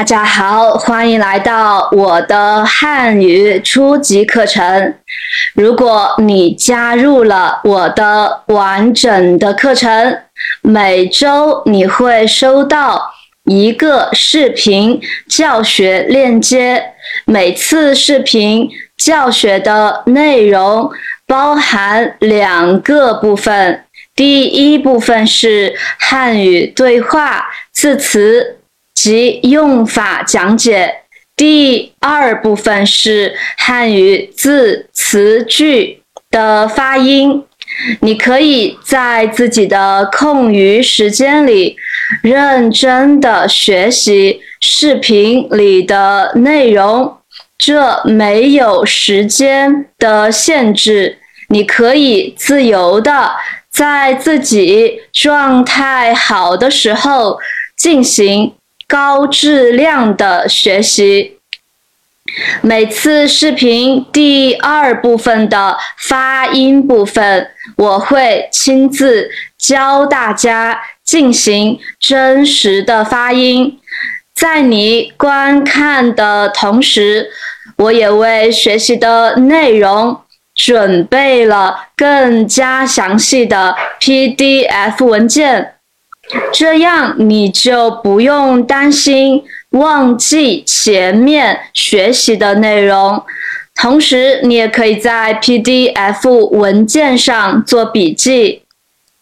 [0.00, 4.94] 大家好，欢迎来到我的汉语初级课程。
[5.52, 10.16] 如果你加入了我的完整的课程，
[10.62, 13.12] 每周你会收到
[13.44, 14.98] 一个视频
[15.28, 16.94] 教学链接。
[17.26, 20.90] 每次视频教学的内容
[21.26, 23.84] 包含两个部分，
[24.16, 28.56] 第一部分是汉语对话、字词。
[28.94, 30.96] 及用法讲解。
[31.36, 37.44] 第二部分是汉语字词句的发音。
[38.00, 41.76] 你可以在自己的空余时间里
[42.22, 47.16] 认真的学习视频里的内容，
[47.56, 51.18] 这没有时间的限制。
[51.48, 53.30] 你可以自由的
[53.70, 57.38] 在自己状态好的时候
[57.76, 58.52] 进行。
[58.90, 61.38] 高质量的学习。
[62.60, 73.78] 每次视频第二部分的发音部分，我会亲自教大家进行真实的发音。
[74.34, 77.30] 在你观看的同时，
[77.76, 80.20] 我也为学习的内容
[80.54, 85.74] 准备了更加详细的 PDF 文件。
[86.52, 93.22] 这样你就不用担心忘记前面学习的内容，
[93.74, 98.62] 同时你也可以在 PDF 文件上做笔记。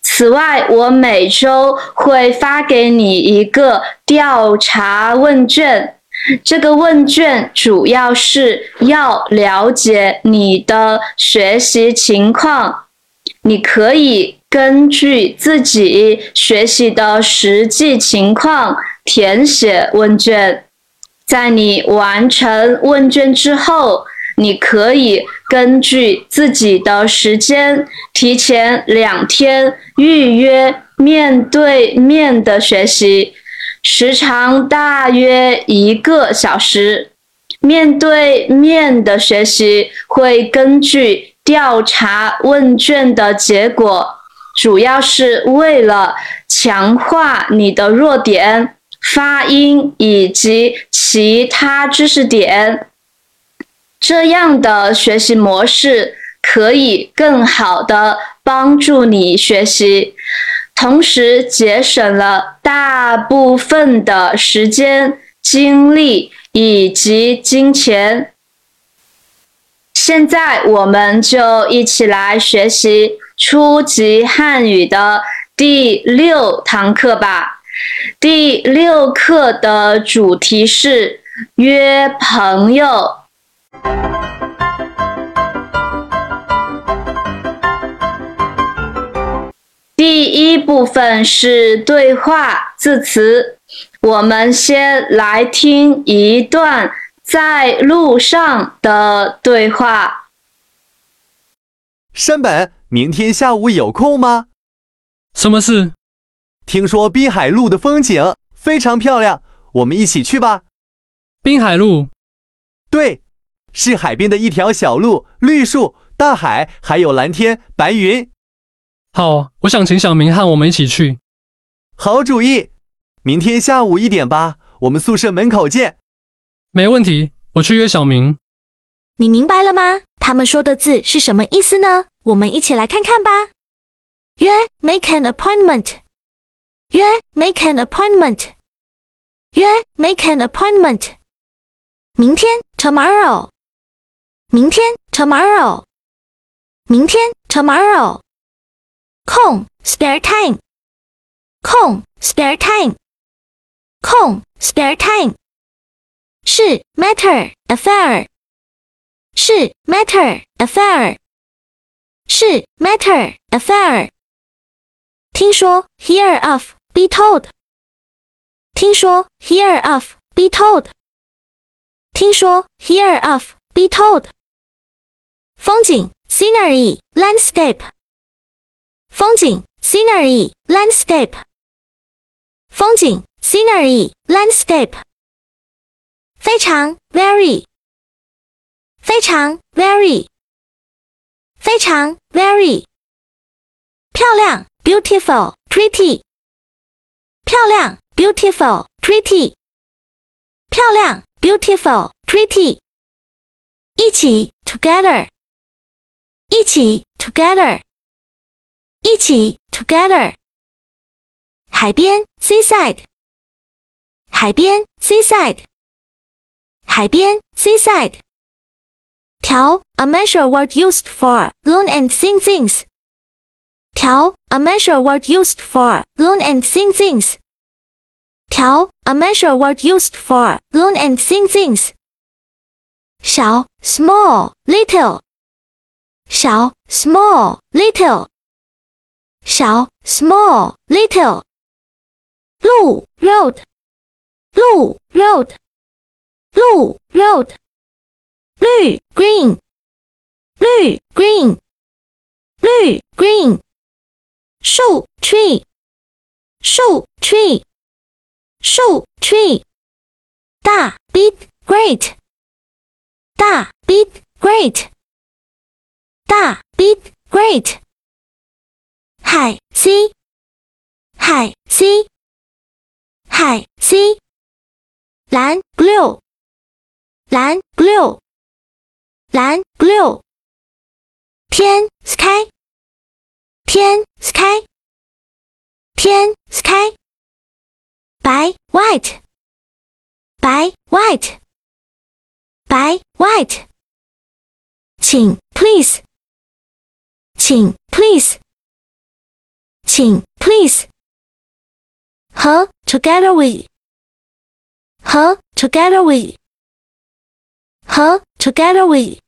[0.01, 5.97] 此外，我每周会发给你一个调查问卷，
[6.43, 12.85] 这个问卷主要是要了解你的学习情况，
[13.43, 14.38] 你可以。
[14.51, 20.65] 根据自己学习的实际情况填写问卷，
[21.27, 24.05] 在你完成问卷之后，
[24.37, 33.35] 你可以根据自己的时间提前两天预约面对面的学习，
[33.83, 37.11] 时长大约一个小时。
[37.61, 44.18] 面对面的学习会根据调查问卷的结果。
[44.59, 46.17] 主要是为了
[46.49, 52.89] 强化你的弱点、发音以及其他知识点，
[54.01, 60.17] 这样的学习模式可以更好的帮助你学习，
[60.75, 68.33] 同时节省了大部分的时间、精力以及金钱。
[69.95, 73.13] 现在我们就一起来学习。
[73.39, 75.23] 初级汉语的
[75.57, 77.61] 第六堂课吧。
[78.19, 81.21] 第六课的主题是
[81.55, 83.19] 约朋友。
[89.95, 93.59] 第一部分是对话字词，
[94.01, 96.91] 我们先来听一段
[97.23, 100.29] 在路上的对话。
[102.13, 102.78] 山本。
[102.91, 104.47] 明天下午有空吗？
[105.35, 105.93] 什么事？
[106.65, 109.43] 听说滨海路的风景非常漂亮，
[109.75, 110.63] 我们一起去吧。
[111.43, 112.09] 滨海路，
[112.89, 113.21] 对，
[113.75, 118.31] 是海边的一条小路，绿树、大海，还有蓝天白云。
[119.13, 121.19] 好，我想请小明和我们一起去。
[121.95, 122.71] 好主意，
[123.23, 125.99] 明天下午一点吧，我们宿舍门口见。
[126.71, 128.39] 没问题，我去约小明。
[129.18, 130.02] 你明白了吗？
[130.20, 132.08] 他们说的字是什么意思呢？
[132.24, 133.50] 我们一起来看看吧。
[134.38, 136.00] 约，make an appointment。
[136.90, 138.54] 约，make an appointment。
[139.52, 141.16] 约，make an appointment。
[142.14, 143.50] 明天，tomorrow。
[144.48, 145.84] 明天，tomorrow。
[146.86, 148.22] 明天，tomorrow。
[149.26, 150.60] 空，spare time。
[151.62, 152.96] 空，spare time。
[154.02, 155.36] 空，spare time。
[156.46, 158.28] 是，matter，affair。
[159.38, 161.18] 是 matter affair，
[162.28, 164.10] 是 matter affair。
[165.34, 167.50] 听说 hear of be told，
[168.74, 170.88] 听说 hear of be told，
[172.14, 174.30] 听说 hear of be told。
[175.56, 177.80] 风景 scenery landscape，
[179.10, 181.44] 风景 scenery landscape，
[182.70, 184.94] 风景 scenery landscape。
[186.38, 187.66] 非常 very。
[189.08, 190.28] 非常 very，
[191.60, 192.86] 非常 very，
[194.14, 196.24] 漂亮 beautiful pretty，
[197.46, 199.56] 漂亮 beautiful pretty，
[200.70, 202.80] 漂亮，beautiful pretty。
[203.96, 205.30] 一起，together。
[206.50, 207.82] 一起，together。
[209.02, 210.36] 一起，together。
[211.70, 213.04] 海边，seaside。
[214.32, 215.66] 海边，seaside。
[216.88, 218.20] 海边，seaside。
[219.43, 222.85] Tao, a measure word used for learn and sing things.
[223.95, 227.39] Tao, a measure word used for learn and sing things.
[228.51, 231.93] Tao, a measure word used for learn and sing things.
[233.23, 235.21] Xiao, small, little.
[236.29, 238.27] Xiao, small, little.
[239.45, 241.43] Xiao, small, little.
[242.63, 243.63] Lu, road.
[244.57, 245.55] Lu, road.
[246.55, 247.55] Lu, road.
[248.61, 249.59] 绿，green。
[250.59, 251.59] 绿，green。
[252.61, 253.61] 绿，green。
[254.61, 255.65] 树，tree。
[256.61, 257.63] 树，tree。
[258.61, 259.63] 树，tree。
[260.63, 261.35] 大，big
[261.67, 262.17] great。
[263.37, 264.11] 大，big
[264.41, 264.91] great。
[266.27, 266.99] 大，big
[267.31, 267.81] great。
[269.23, 270.13] 海，sea。
[271.17, 272.09] 海，sea。
[273.29, 274.19] 海，sea。
[275.31, 276.21] 蓝，blue。
[277.29, 278.19] 蓝，blue。
[279.32, 280.22] 蓝，blue。
[281.50, 282.50] 天，sky。
[283.66, 284.66] 天，sky。
[285.96, 286.96] 天，sky。
[288.22, 289.22] 白，white。
[290.38, 291.40] 白，white。
[292.68, 293.68] 白，white。
[295.00, 296.04] 请，please。
[297.38, 298.40] 请，please。
[299.88, 300.88] 请，please。
[302.34, 303.68] 和，together with。
[305.04, 306.36] 和，together with。
[307.86, 309.20] 和 ，together with。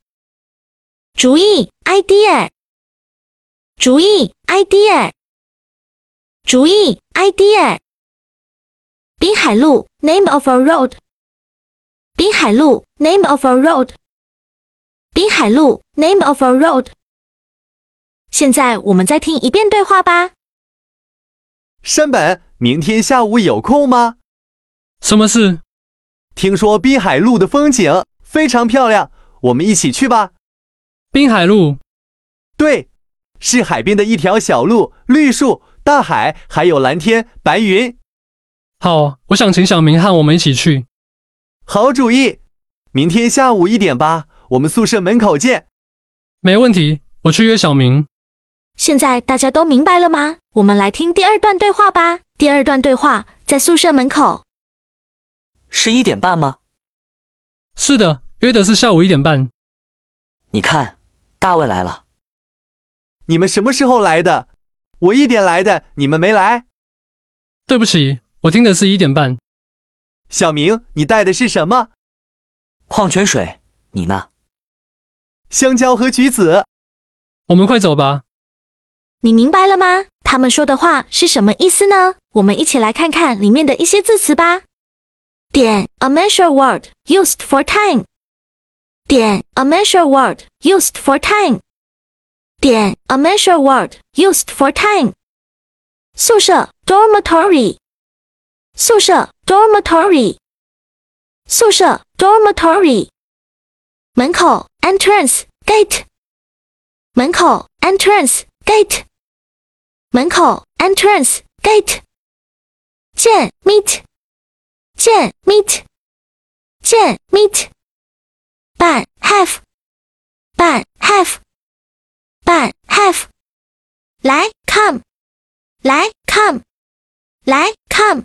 [1.13, 2.49] 主意，idea。
[3.77, 5.11] 主意，idea。
[6.43, 7.79] 主意，idea。
[9.17, 10.97] 滨海路，name of a road。
[12.15, 13.91] 滨海路，name of a road。
[15.13, 16.87] 滨海路，name of a road。
[18.29, 20.31] 现在我们再听一遍对话吧。
[21.81, 24.17] 山本，明天下午有空吗？
[25.01, 25.61] 什么事？
[26.35, 29.10] 听说滨海路的风景 非常漂亮，
[29.40, 30.30] 我们一起去吧。
[31.10, 31.78] 滨海路，
[32.56, 32.88] 对，
[33.40, 37.98] 是海边的一条小路，绿树、大海，还有蓝天、白云。
[38.78, 40.86] 好，我想请小明和我们一起去。
[41.66, 42.38] 好主意，
[42.92, 45.66] 明天下午一点吧，我们宿舍门口见。
[46.40, 48.06] 没问题，我去约小明。
[48.76, 50.36] 现在大家都明白了吗？
[50.54, 52.20] 我们来听第二段对话吧。
[52.38, 54.44] 第二段对话在宿舍门口。
[55.68, 56.58] 是一点半吗？
[57.82, 59.48] 是的，约的是下午一点半。
[60.50, 60.98] 你看，
[61.38, 62.04] 大卫来了。
[63.24, 64.48] 你们什么时候来的？
[64.98, 66.66] 我一点来的，你们没来。
[67.66, 69.38] 对不起，我听的是一点半。
[70.28, 71.88] 小明，你带的是什么？
[72.86, 73.60] 矿泉水，
[73.92, 74.28] 你呢？
[75.48, 76.66] 香蕉和橘子。
[77.46, 78.24] 我们快走吧。
[79.22, 80.04] 你明白了吗？
[80.22, 82.16] 他们说的话是什么意思呢？
[82.34, 84.64] 我们一起来看看里面的一些字词吧。
[85.51, 88.03] 点 a measure word used for time。
[89.07, 91.61] 点 a measure word used for time。
[92.59, 95.13] 点 a measure word used for time。
[96.13, 97.77] 宿舍 dormitory。
[98.75, 100.37] 宿舍 dormitory。
[101.47, 103.09] 宿舍 dormitory。
[104.13, 106.05] 门口 entrance gate。
[107.13, 109.05] 门口 entrance gate。
[110.09, 112.01] 门口 entrance gate。
[113.15, 114.03] 见 meet。
[114.99, 115.83] 见 meet。
[116.81, 117.69] 见 meet。
[118.77, 119.59] 半 half。
[120.55, 121.37] 半 half。
[122.43, 123.27] 半 half。
[124.21, 125.01] 来 come。
[125.83, 126.61] 来 come。
[127.43, 128.23] 来 come。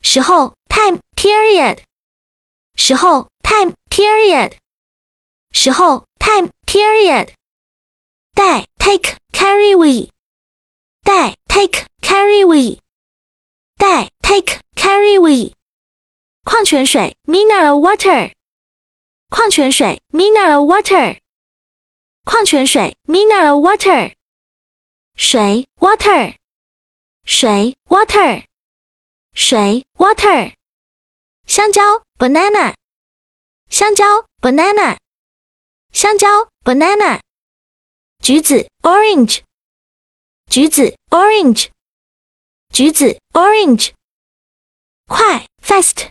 [0.00, 1.82] 时候 time period。
[2.74, 4.56] 时候 time period。
[5.52, 7.32] 时候 time period。
[8.34, 10.10] 带 take carry we。
[11.04, 12.80] 带 take carry we。
[13.76, 15.54] 带 take carry we。
[16.48, 18.32] 矿泉水 mineral water。
[19.30, 21.20] 矿泉水 mineral water。
[22.24, 24.14] 矿泉水 mineral water。
[25.16, 26.36] 水 water。
[27.24, 28.44] 水 water。
[29.34, 30.54] 水 water。
[31.46, 32.74] 香蕉 banana。
[33.68, 34.98] 香蕉 banana。
[35.92, 37.20] 香蕉 banana。
[38.20, 39.42] 橘子 orange。
[40.48, 41.70] 橘子 orange。
[42.72, 43.92] 橘子 orange。
[45.06, 46.10] 快 fast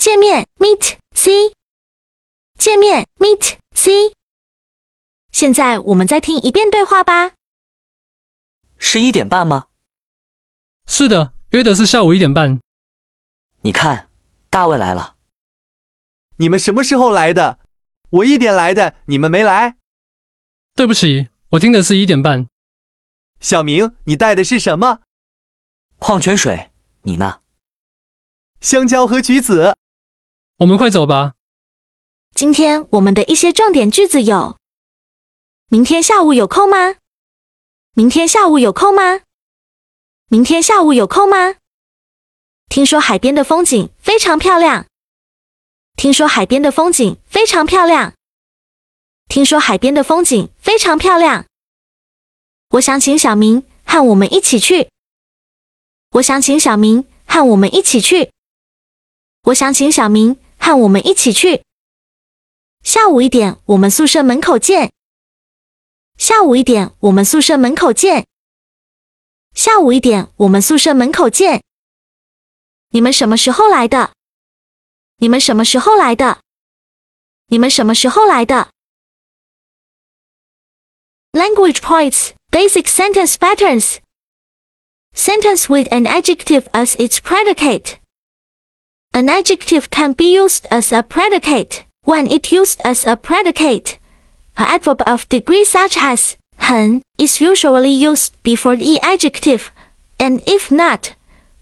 [0.00, 1.52] 见面 meet see，
[2.56, 4.14] 见面 meet see。
[5.30, 7.32] 现在我们再听一遍对话吧。
[8.78, 9.66] 是一点半吗？
[10.86, 12.58] 是的，约的是下午一点半。
[13.60, 14.08] 你看，
[14.48, 15.16] 大卫来了。
[16.38, 17.58] 你们什么时候来的？
[18.08, 19.76] 我一点来的，你们没来。
[20.74, 22.48] 对不起，我听的是一点半。
[23.38, 25.02] 小明，你带的是什么？
[25.98, 26.70] 矿泉水，
[27.02, 27.42] 你呢？
[28.62, 29.76] 香蕉和橘子。
[30.60, 31.32] 我们快走吧。
[32.34, 34.58] 今天我们的一些重点句子有：
[35.68, 36.96] 明天下午有空吗？
[37.94, 39.22] 明天下午有空吗？
[40.28, 41.54] 明天下午有空吗？
[42.68, 44.84] 听说海边的风景非常漂亮。
[45.96, 48.12] 听说海边的风景非常漂亮。
[49.28, 51.46] 听说海边的风景非常漂亮。
[52.72, 54.90] 我想请小明和我们一起去。
[56.10, 58.30] 我想请小明和我们一起去。
[59.44, 61.64] 我想请小明和我们一起去。
[62.84, 64.92] 下午一点，我们宿舍门口见。
[66.16, 68.28] 下午一点，我们宿舍门口见。
[69.54, 71.64] 下午一点，我们宿舍门口见。
[72.90, 74.12] 你们什么时候来的？
[75.16, 76.40] 你们什么时候来的？
[77.46, 78.70] 你们什么时候来的
[81.32, 83.98] ？Language points, basic sentence patterns.
[85.14, 87.98] Sentence with an adjective as its predicate.
[89.13, 93.97] An adjective can be used as a predicate when it used as a predicate.
[94.57, 99.71] An adverb of degree such as 很 is usually used before the adjective,
[100.19, 101.15] and if not,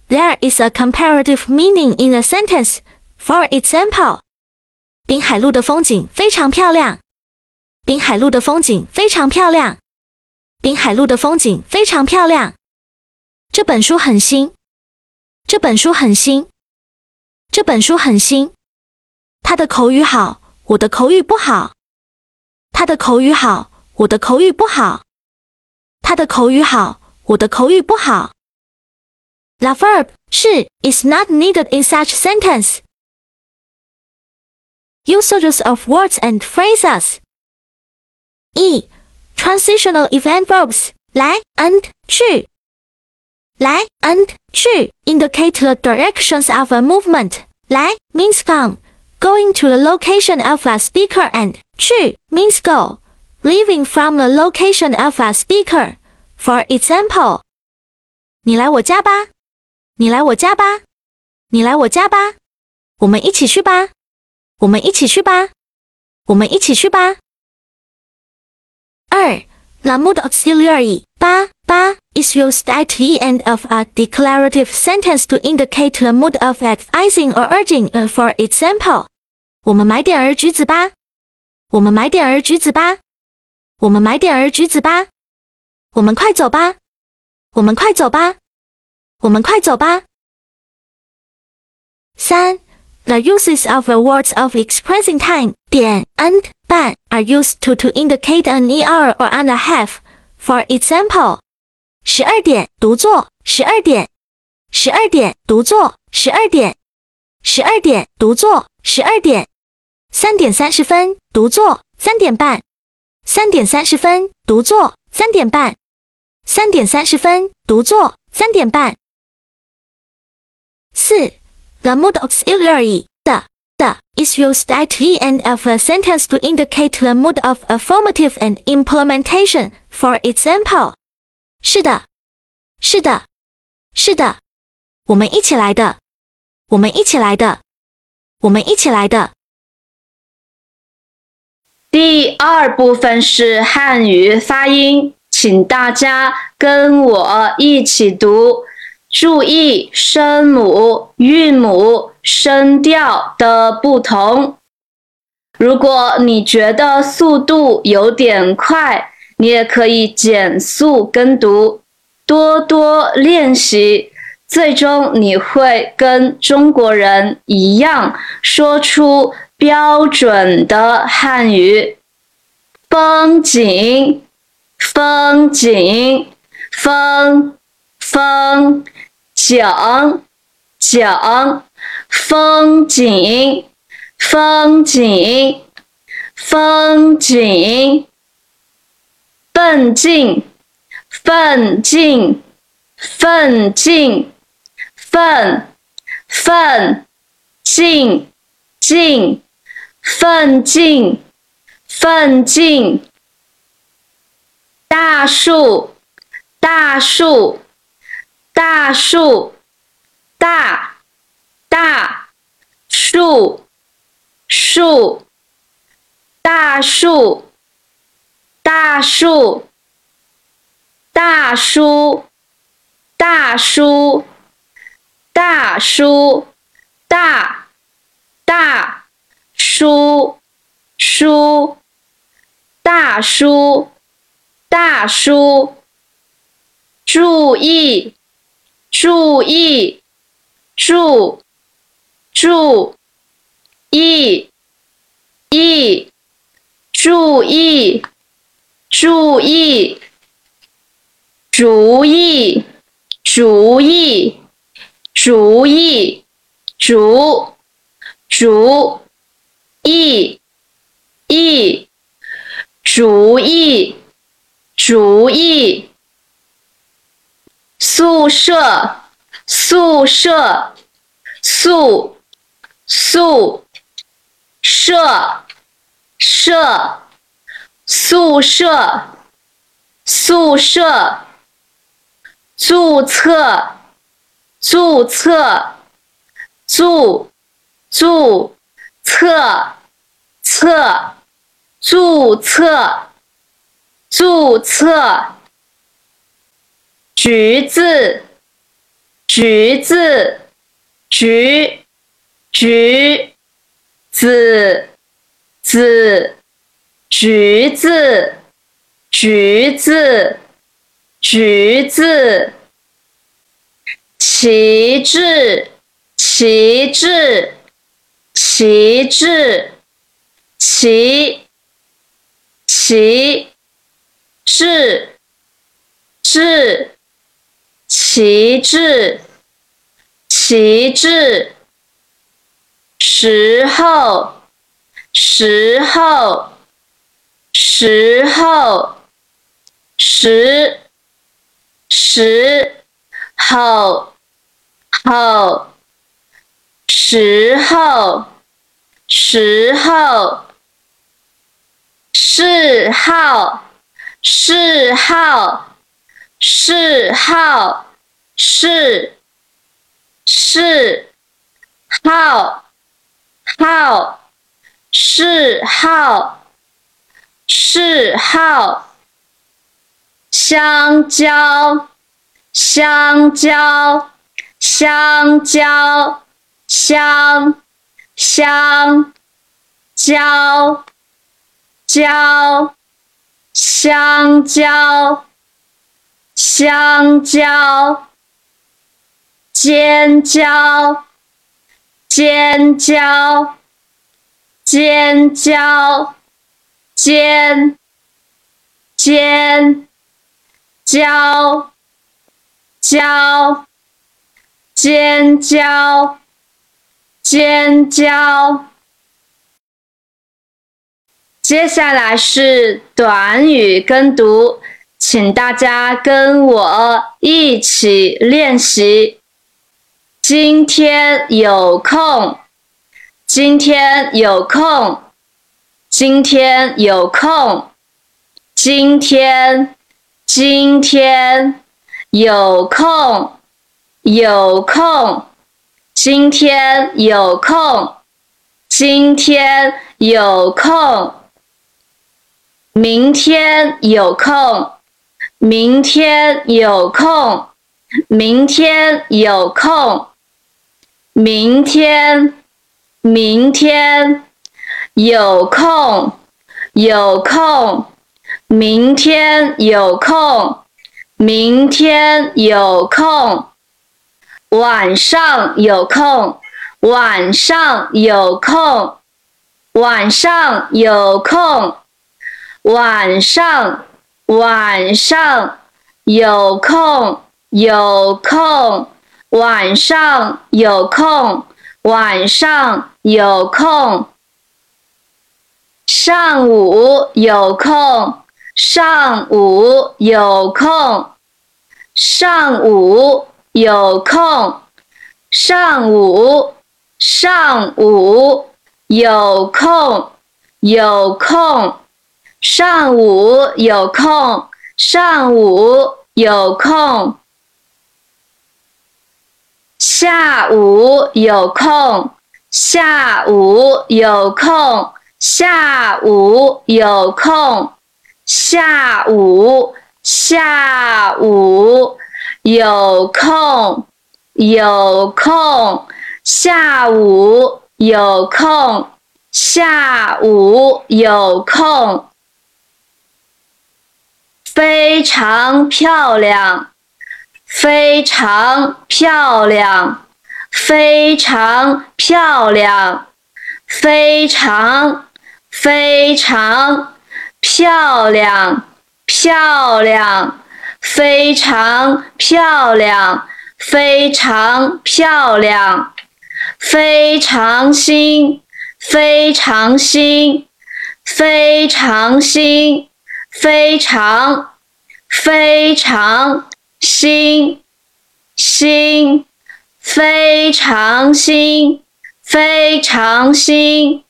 [0.10, 2.82] there is a comparative meaning in the sentence.
[3.18, 4.20] For example,
[5.06, 7.00] 滨海路的风景非常漂亮。
[7.86, 9.78] 滨海路的风景非常漂亮。
[10.62, 12.54] 滨海路的风景非常漂亮。
[13.52, 14.54] 这本书很新。
[15.46, 16.48] 这本书很新。
[17.58, 18.52] 这本书很新。
[19.42, 21.74] 他的口语好，我的口语不好。
[22.72, 25.04] 他的口语好，我的口语不好。
[26.02, 28.34] 他的口语好，我的口语不好。
[29.60, 32.80] The verb 是 is not needed in such sentence.
[35.06, 37.18] Usages of words and phrases.
[38.56, 38.90] E.
[39.36, 42.48] Transitional event verbs 来 and 去。
[43.58, 47.44] 来 and 去 indicate the directions of a movement.
[47.69, 48.79] 来 means come,
[49.21, 52.99] going to the location of a speaker and 去 means go,
[53.43, 55.97] leaving from the location of a speaker.
[56.39, 57.43] For example,
[58.43, 59.29] 你来我家吧。
[59.97, 60.65] 你来我家吧。
[61.51, 62.35] 你来我家吧。
[63.01, 63.91] 我们一起去吧。
[64.61, 65.51] 我们一起去吧。
[66.27, 67.17] 我们一起去吧。
[69.11, 69.43] 二
[69.83, 71.05] ，the mood auxiliary
[72.18, 77.34] is used at the end of a declarative sentence to indicate the mood of advising
[77.34, 77.90] or urging.
[77.92, 79.08] Uh, for example，
[79.64, 80.92] 我们买点儿橘子吧。
[81.72, 82.98] 我们买点儿橘子吧。
[83.80, 85.08] 我们买点儿橘子吧。
[85.96, 86.76] 我们快走吧。
[87.56, 88.36] 我们快走吧。
[89.22, 90.04] 我们快走吧。
[92.18, 92.60] 三。
[93.06, 98.44] The uses of the words of expressing time 点 and 半 are used to to indicate
[98.44, 99.98] an hour or and a half.
[100.40, 101.40] For example，
[102.05, 104.09] 十二点读作十二点，
[104.71, 106.77] 十二点读作十二点，
[107.43, 109.47] 十二点读作十二点，
[110.11, 112.63] 三点三十分读作三点半，
[113.25, 115.77] 三点三十分读作三点半，
[116.45, 118.97] 三点三十分读作三点半。
[120.93, 121.33] 四
[121.83, 123.45] the mood auxiliary 的
[123.77, 128.57] 的 is used at the end of a sentence to indicate the mood of affirmative and
[128.65, 129.71] implementation.
[129.91, 130.95] For example，
[131.61, 132.05] 是的，
[132.81, 133.25] 是的，
[133.93, 134.39] 是的，
[135.07, 135.99] 我们一起来的，
[136.69, 137.61] 我们一起来的，
[138.41, 139.33] 我们一起来的。
[141.91, 148.65] 第二部分是汉语发音，请大家跟我一起读。
[149.11, 154.59] 注意声母、韵母、声调的不同。
[155.59, 161.81] 如果你觉得速度有点快，你也可以减速跟读，
[162.27, 164.13] 多多练习，
[164.47, 171.97] 最终你会跟中国人一样说出标准的汉语。
[172.91, 174.23] 风景，
[174.79, 176.27] 风景，
[176.71, 177.55] 风。
[178.01, 178.85] 风
[179.35, 179.63] 景，
[180.79, 181.07] 景，
[182.09, 183.65] 风景，
[184.19, 185.61] 风风景，
[186.35, 188.07] 风景，
[189.59, 190.45] 奋进，
[191.11, 192.45] 奋进，
[192.97, 194.33] 奋进，
[194.95, 195.67] 奋，
[196.29, 197.05] 奋
[197.65, 198.31] 进，
[198.79, 199.43] 进，
[200.01, 201.21] 奋进，
[201.89, 203.05] 奋进。
[204.87, 205.97] 大树，
[206.61, 207.61] 大树，
[208.53, 209.57] 大树，
[210.39, 210.99] 大，
[211.69, 212.29] 大
[212.89, 213.67] 树，
[214.47, 215.27] 树，
[216.43, 217.48] 大树，
[218.69, 219.67] 大树，
[221.11, 222.27] 大叔，
[223.17, 224.27] 大叔，
[225.33, 226.47] 大叔，
[227.07, 227.69] 大，
[228.45, 229.07] 大
[229.55, 230.39] 叔，
[230.99, 231.79] 叔，
[232.83, 233.91] 大叔。
[234.69, 235.75] 大叔，
[237.07, 238.15] 注意，
[238.91, 240.03] 注意，
[240.77, 241.43] 注，
[242.35, 242.95] 注
[243.89, 244.51] 意，
[245.49, 246.13] 意，
[246.93, 248.05] 注意，
[248.91, 250.01] 注意，
[251.51, 252.65] 主意，
[253.23, 254.41] 主意，
[255.13, 256.25] 主意，
[256.79, 257.55] 主，
[258.29, 259.01] 主
[259.83, 260.41] 意，
[261.29, 261.89] 意，
[262.83, 263.99] 主意。
[264.79, 265.91] 主意，
[267.81, 269.03] 宿舍，
[269.45, 270.73] 宿舍，
[271.43, 272.17] 宿，
[272.87, 273.65] 宿，
[274.63, 275.45] 舍，
[276.17, 277.03] 舍，
[277.89, 279.17] 宿舍，
[280.05, 281.27] 宿舍，
[282.57, 283.73] 注册，
[284.61, 285.75] 注册，
[286.69, 287.33] 注，
[287.91, 288.55] 注
[289.03, 289.73] 册，
[290.43, 291.15] 册，
[291.81, 293.05] 注册。
[294.11, 295.35] 注册，
[297.15, 298.23] 橘子，
[299.27, 300.41] 橘子，
[301.11, 301.85] 橘，
[302.51, 303.35] 橘
[304.11, 304.89] 子，
[305.61, 306.38] 子，
[307.21, 308.37] 橘子，
[309.11, 310.39] 橘子，
[311.21, 312.53] 橘子，
[314.21, 315.67] 旗帜，
[316.17, 317.55] 旗帜，
[318.33, 319.73] 旗帜，
[320.59, 321.41] 旗，
[322.69, 323.49] 旗。
[324.45, 325.09] 志，
[326.23, 326.93] 志，
[327.89, 329.21] 旗帜，
[330.29, 331.53] 旗帜。
[333.01, 334.35] 时候，
[335.13, 336.53] 时候，
[337.81, 338.97] 时候，
[339.99, 340.81] 时，
[341.89, 342.83] 时
[343.37, 344.13] 候，
[345.05, 345.73] 候，
[346.89, 348.27] 时候，
[349.07, 350.45] 时候，
[352.13, 353.63] 是号，
[354.23, 355.77] 是号，
[356.41, 357.87] 是号，
[358.35, 359.17] 是，
[360.27, 361.13] 是，
[362.03, 362.65] 号，
[363.57, 364.31] 号，
[364.91, 366.35] 是号。
[367.49, 368.95] 嗜好。
[370.31, 371.89] 香蕉，
[372.53, 374.11] 香蕉，
[374.61, 376.23] 香蕉，
[376.57, 377.63] 香，
[378.17, 379.13] 香
[379.95, 380.85] 蕉，
[381.87, 382.75] 蕉。
[383.55, 385.25] 香蕉，
[386.37, 388.07] 香蕉，
[389.53, 391.05] 尖椒，
[392.09, 393.57] 尖椒，
[394.63, 396.15] 尖椒，
[396.99, 397.79] 尖，
[398.97, 399.87] 尖，
[400.85, 401.71] 椒，
[402.81, 403.67] 椒，
[404.75, 406.19] 尖椒，
[407.23, 408.67] 尖椒。
[411.41, 414.61] 接下来是短语跟读，
[414.99, 419.21] 请大家跟我一起练习。
[420.21, 422.41] 今天有空，
[423.25, 425.01] 今天有空，
[425.99, 427.71] 今天有空，
[428.55, 429.75] 今天，
[430.27, 431.61] 今天
[432.11, 433.33] 有空，
[434.03, 435.27] 有空，
[435.95, 437.95] 今天有空，
[438.69, 441.15] 今天有空。
[442.75, 444.71] 明天有空，
[445.39, 447.49] 明天有空，
[448.07, 450.07] 明天有空，
[451.13, 452.35] 明天，
[453.01, 454.28] 明天
[454.99, 456.13] 有空，
[456.73, 457.87] 有空，
[458.49, 460.59] 明天有空，
[461.17, 463.47] 明天有空，
[464.49, 466.41] 晚上有空，
[466.81, 468.97] 晚上有空，
[469.75, 471.77] 晚上有空。
[472.63, 473.85] 晚上，
[474.27, 475.59] 晚上
[476.03, 478.89] 有空，有空。
[479.31, 481.47] 晚上有空，
[481.83, 484.09] 晚上有空。
[485.89, 488.23] 上午有空，
[488.55, 491.13] 上午有空，
[491.95, 494.61] 上午有空，
[495.31, 496.53] 上午
[496.99, 498.51] 上午
[498.89, 500.11] 有空，
[500.61, 501.77] 有空，
[502.43, 504.47] 上午有空，
[504.77, 507.17] 上午有空，
[509.79, 512.11] 下午有空，
[512.51, 514.93] 下午有空。
[515.19, 517.73] 下午有空，
[518.25, 521.99] 下午下午
[522.43, 523.85] 有空，
[524.35, 525.89] 有空，
[526.23, 528.91] 下午有空，
[529.33, 532.09] 下午有空，
[534.45, 536.69] 非常漂亮，
[537.45, 540.07] 非常漂亮，
[540.53, 543.09] 非常漂亮，
[543.67, 545.07] 非常。
[545.61, 546.95] 非常
[547.41, 548.65] 漂亮，
[549.07, 550.39] 漂亮，
[550.81, 553.27] 非常漂亮，
[553.59, 555.93] 非常漂亮，
[556.61, 558.41] 非常新，
[558.79, 560.47] 非常新，
[561.05, 562.89] 非常新，
[563.29, 564.51] 非常，
[565.09, 567.61] 非常新，
[568.37, 569.27] 新，
[569.81, 571.83] 非常新，
[572.23, 574.05] 非常新。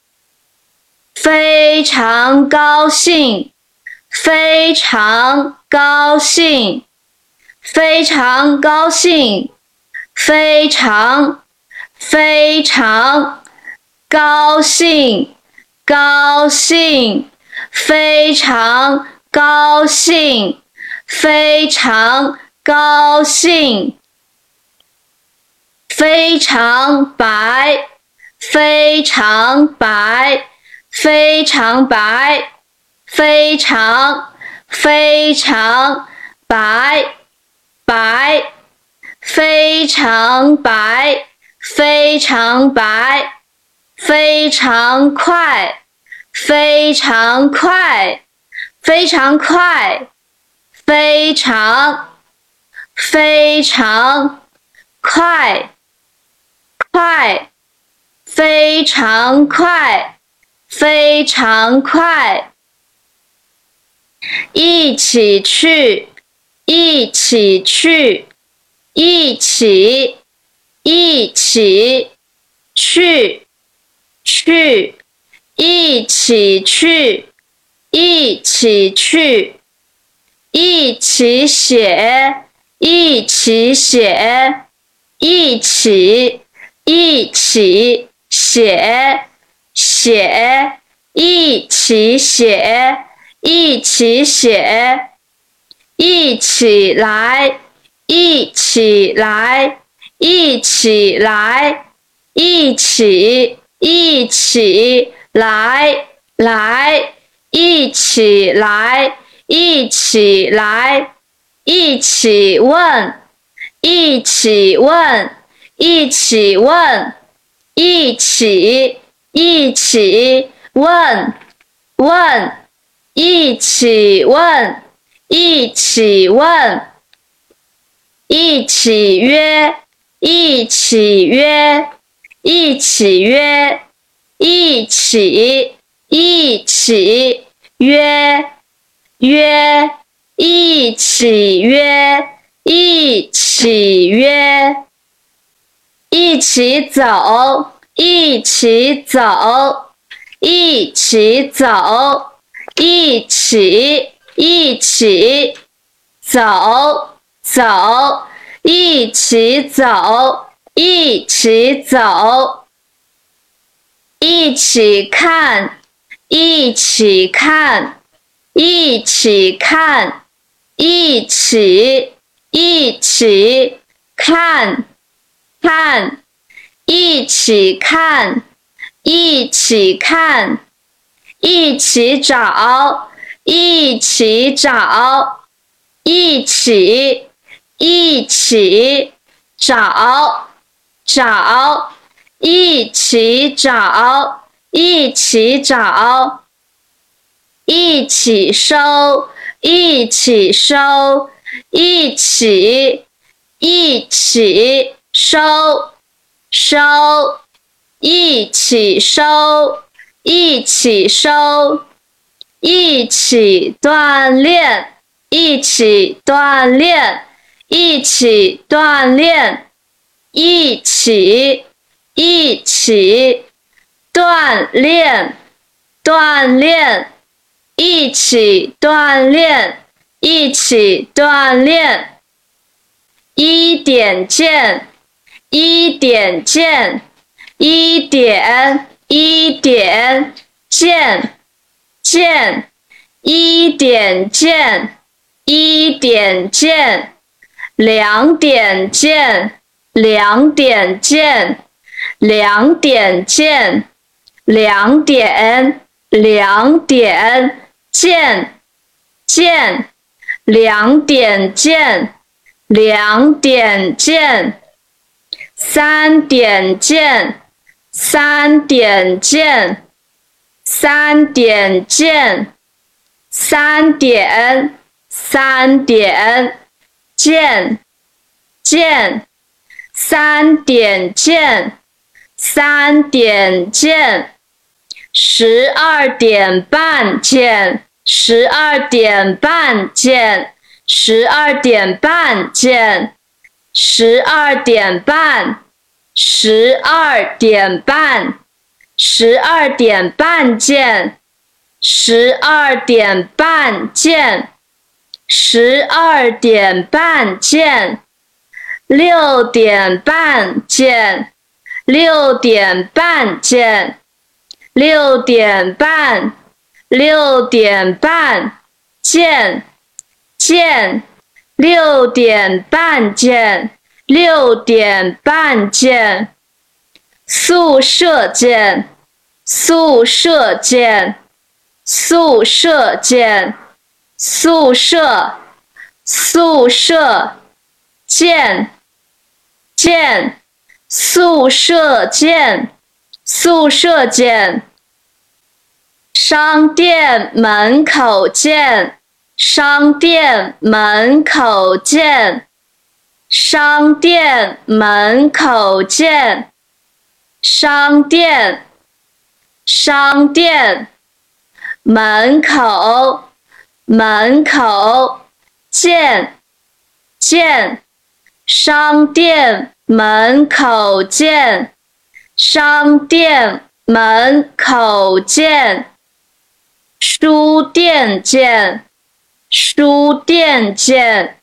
[1.21, 3.53] 非常高兴，
[4.09, 6.85] 非常高兴，
[7.61, 9.51] 非常高兴，
[10.15, 11.43] 非常
[11.95, 13.43] 非常
[14.09, 15.35] 高兴，
[15.85, 17.29] 高兴，
[17.73, 20.63] 非常高兴，
[21.05, 23.99] 非常高兴，
[25.89, 27.89] 非常白，
[28.39, 30.47] 非常白。
[31.01, 32.51] 非常白，
[33.07, 34.33] 非常
[34.67, 36.09] 非常
[36.49, 37.15] 白，
[37.85, 38.43] 白，
[39.21, 41.27] 非常白，
[41.61, 43.33] 非常白，
[43.97, 45.83] 非常快，
[46.33, 48.23] 非常快，
[48.83, 50.09] 非常快，
[50.73, 52.09] 非常
[52.97, 54.41] 非常
[55.01, 55.71] 快，
[56.91, 57.51] 快，
[58.27, 60.18] 非常快。
[60.69, 62.53] 非常快，
[64.53, 66.09] 一起去，
[66.67, 68.27] 一起去，
[68.93, 70.17] 一起，
[70.83, 72.11] 一起
[72.75, 73.47] 去，
[74.23, 74.95] 去，
[75.57, 77.25] 一起去，
[77.91, 79.55] 一起去，
[80.51, 82.45] 一起写，
[82.79, 84.65] 一起写，
[85.19, 86.41] 一起，
[86.85, 89.25] 一起写。
[90.01, 90.79] 写，
[91.13, 92.99] 一起写，
[93.41, 95.09] 一起写，
[95.97, 97.59] 一起来，
[98.07, 99.79] 一起来，
[100.19, 101.87] 一起来，
[102.33, 106.07] 一起，一起来，
[106.37, 107.15] 来，
[107.51, 109.17] 一起来，
[109.49, 111.15] 一起来，
[111.65, 113.15] 一起问，
[113.81, 115.31] 一起问，
[115.77, 117.15] 一起问，
[117.75, 118.99] 一起。
[119.33, 121.35] 一起问，
[121.97, 122.53] 问，
[123.13, 124.83] 一起问，
[125.29, 126.83] 一起问，
[128.27, 129.75] 一起约，
[130.19, 131.89] 一起约，
[132.43, 133.81] 一起约，
[134.39, 135.75] 一起，
[136.09, 137.45] 一起
[137.77, 138.45] 约，
[139.19, 139.91] 约，
[140.37, 142.29] 一起约，
[142.63, 144.77] 一起约，
[146.11, 147.73] 一起走。
[148.01, 149.91] 一起走，
[150.39, 152.31] 一起走，
[152.77, 155.53] 一起一起
[156.21, 158.23] 走走，
[158.63, 162.67] 一起走，一起走，
[164.21, 165.81] 一起看，
[166.29, 168.01] 一起看，
[168.53, 170.25] 一起看，
[170.77, 172.13] 一起
[172.53, 173.81] 一起
[174.15, 174.85] 看，
[175.61, 176.23] 看。
[176.91, 178.45] 一起看，
[179.03, 180.65] 一起看，
[181.41, 183.11] 一起找，
[183.45, 185.41] 一起找，
[186.03, 187.27] 一起，
[187.77, 189.13] 一起
[189.59, 190.49] 找，
[191.05, 191.93] 找，
[192.39, 196.45] 一起找，一起找，
[197.67, 199.29] 一起收，
[199.61, 201.29] 一起收，
[201.69, 203.05] 一起，
[203.59, 205.39] 一起收。
[206.51, 206.79] 收，
[208.01, 209.83] 一起收，
[210.23, 211.85] 一起收，
[212.61, 214.95] 一起锻炼，
[215.29, 217.27] 一起锻炼，
[217.69, 219.67] 一起锻炼，
[220.33, 221.65] 一起，
[222.15, 223.45] 一起
[224.13, 225.37] 锻炼，
[226.03, 227.13] 锻炼，
[227.77, 229.85] 一起锻炼，
[230.21, 232.19] 一起锻炼，
[233.35, 234.88] 一点见，
[235.51, 237.01] 一点见，
[237.57, 238.87] 一点。
[239.11, 240.35] 一点
[240.69, 241.33] 见，
[242.03, 242.69] 见，
[243.23, 244.99] 一点见，
[245.47, 247.15] 一点见，
[247.77, 249.55] 两点见，
[249.95, 251.59] 两点见，
[252.19, 253.85] 两点见，
[254.45, 255.81] 两点，
[256.11, 258.53] 两点见，
[259.25, 259.89] 见，
[260.45, 262.13] 两点见，
[262.67, 264.58] 两点见，
[265.59, 267.43] 三点见。
[267.91, 269.83] 三点见，
[270.63, 272.53] 三点见，
[273.29, 276.59] 三点，三点
[277.17, 277.79] 见，
[278.63, 279.27] 见，
[279.93, 281.73] 三点见，
[282.37, 284.31] 三点见，
[285.13, 290.53] 十二点半见，十二点半见，
[290.87, 293.15] 十二点半见，
[293.81, 295.63] 十二点半。
[296.21, 298.41] 十二点半，
[298.97, 301.17] 十二点半见，
[301.81, 304.49] 十二点半见，
[305.29, 308.01] 十二点半见，
[308.89, 311.33] 六点半见，
[311.85, 314.01] 六点半见，
[314.73, 316.33] 六点半，
[316.89, 318.59] 六点半
[319.01, 319.63] 见，
[320.37, 321.05] 见，
[321.59, 323.75] 六点半见。
[324.07, 326.35] 六点半见，
[327.27, 328.89] 宿舍见，
[329.45, 331.17] 宿舍见，
[331.85, 333.53] 宿舍见，
[334.17, 335.35] 宿舍，
[336.07, 337.37] 宿舍
[338.07, 338.71] 见，
[339.77, 340.41] 见，
[340.89, 342.73] 宿舍见，
[343.27, 344.63] 宿舍见，
[346.15, 348.98] 商店门口见，
[349.39, 352.45] 商店门口见。
[353.31, 356.51] 商店门口见，
[357.43, 358.65] 商店，
[359.67, 360.89] 商店
[361.83, 363.29] 门口，
[363.85, 365.21] 门口
[365.71, 366.39] 见，
[367.19, 367.83] 见，
[368.47, 371.75] 商店门口见，
[372.35, 375.91] 商店门口见，
[376.99, 378.87] 书店见，
[379.51, 381.35] 书店见。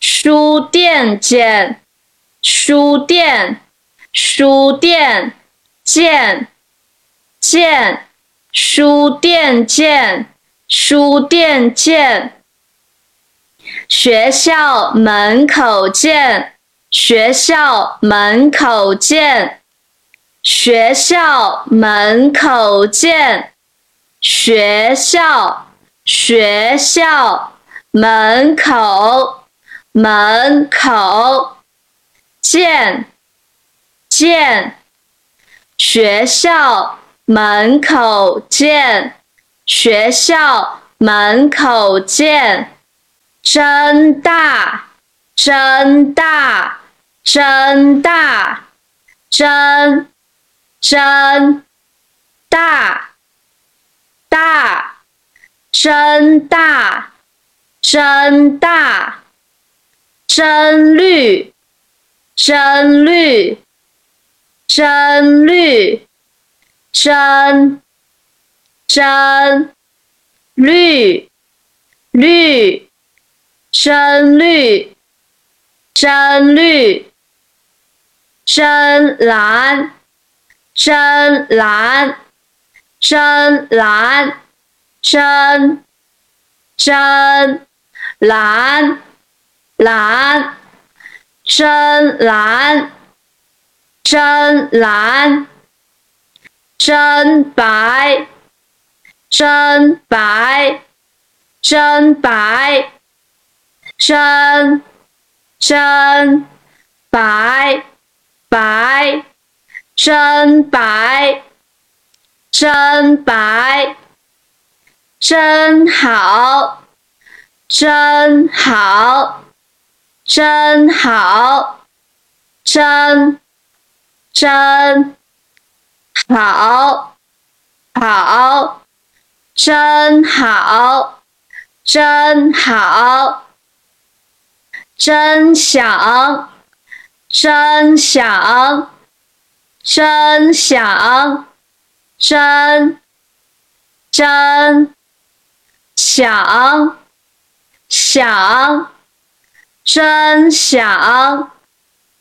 [0.00, 1.78] 书店见，
[2.40, 3.60] 书店，
[4.14, 5.34] 书店
[5.84, 6.48] 见，
[7.38, 8.06] 见，
[8.50, 10.26] 书店见，
[10.66, 12.32] 书店见。
[13.90, 16.54] 学校门口见，
[16.90, 19.60] 学校门口见，
[20.42, 23.52] 学校门口见，
[24.22, 25.69] 学校，
[26.10, 27.52] 学校
[27.92, 29.36] 门口。
[29.92, 31.56] 门口
[32.40, 33.06] 见，
[34.08, 34.78] 见，
[35.78, 39.16] 学校门口见，
[39.66, 42.76] 学校门口见，
[43.42, 44.84] 真大，
[45.34, 46.78] 真大，
[47.24, 48.64] 真大，
[49.28, 50.08] 真，
[50.80, 51.64] 真
[52.48, 53.10] 大，
[54.28, 54.99] 大，
[55.72, 57.12] 真大，
[57.80, 59.16] 真大。
[60.32, 61.52] 真绿，
[62.36, 63.58] 真绿，
[64.68, 66.06] 真绿，
[66.92, 67.82] 真
[68.86, 69.74] 真
[70.54, 71.28] 绿，
[72.12, 72.88] 绿，
[73.72, 74.96] 真绿，
[75.92, 77.12] 真绿，
[78.44, 79.90] 真蓝，
[80.72, 82.16] 真蓝，
[83.00, 84.40] 真蓝，
[85.02, 85.84] 真
[86.76, 87.66] 真
[88.18, 89.02] 蓝。
[89.80, 90.58] 蓝，
[91.42, 92.92] 真蓝，
[94.02, 95.46] 真蓝，
[96.76, 98.26] 真白，
[99.30, 100.82] 真白，
[101.62, 102.90] 真白，
[103.96, 104.82] 真
[105.58, 106.46] 真
[107.08, 107.82] 白
[108.50, 109.24] 白，
[109.96, 111.42] 真白，
[112.50, 113.96] 真白，
[115.20, 116.82] 真好，
[117.68, 119.40] 真好。
[120.32, 121.84] 真好，
[122.62, 123.40] 真
[124.32, 125.16] 真
[126.28, 127.16] 好，
[127.94, 128.82] 好，
[129.56, 131.20] 真好，
[131.82, 133.42] 真好，
[134.96, 136.52] 真想，
[137.28, 138.92] 真想，
[139.82, 141.46] 真想，
[142.16, 143.00] 真
[144.12, 144.94] 真
[146.02, 146.96] 想
[147.86, 148.90] 想，
[149.84, 151.52] 真想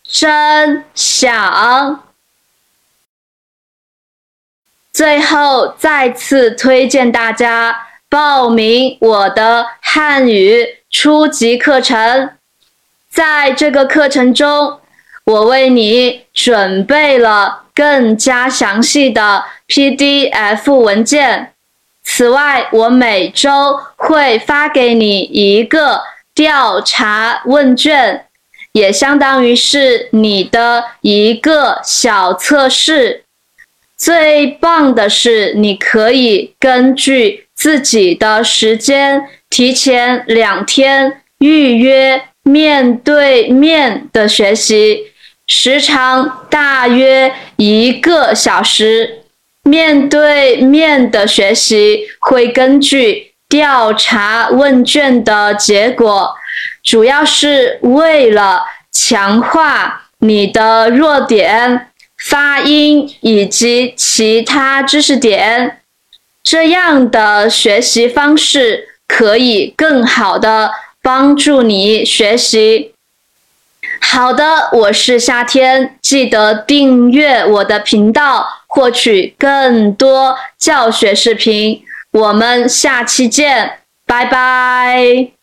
[0.04, 2.04] 真想。
[4.92, 12.32] 最后，再次推荐大家报名我的汉语初级课程。
[13.10, 14.82] 在这个课程中，
[15.24, 21.54] 我为你准备了更加详细的 PDF 文件。
[22.12, 26.02] 此外，我每周会发给你一个
[26.34, 28.26] 调查问卷，
[28.74, 33.24] 也相当于是你的一个小测试。
[33.96, 45.12] 最棒的是，你可以根据自己的时间，提前两天预约面对面的学习，
[45.46, 49.22] 时长大约一个小时。
[49.70, 56.34] 面对面的学习会根据调查问卷的结果，
[56.84, 61.86] 主要是为了强化你的弱点。
[62.22, 65.80] 发音以及其他知识点，
[66.44, 72.94] 这样的学习方式可以更好的帮助你学习。
[74.02, 81.84] 好的，我是夏天，记得订阅我的频道，获取更多教学视频。
[82.12, 85.39] 我们下期见，拜拜。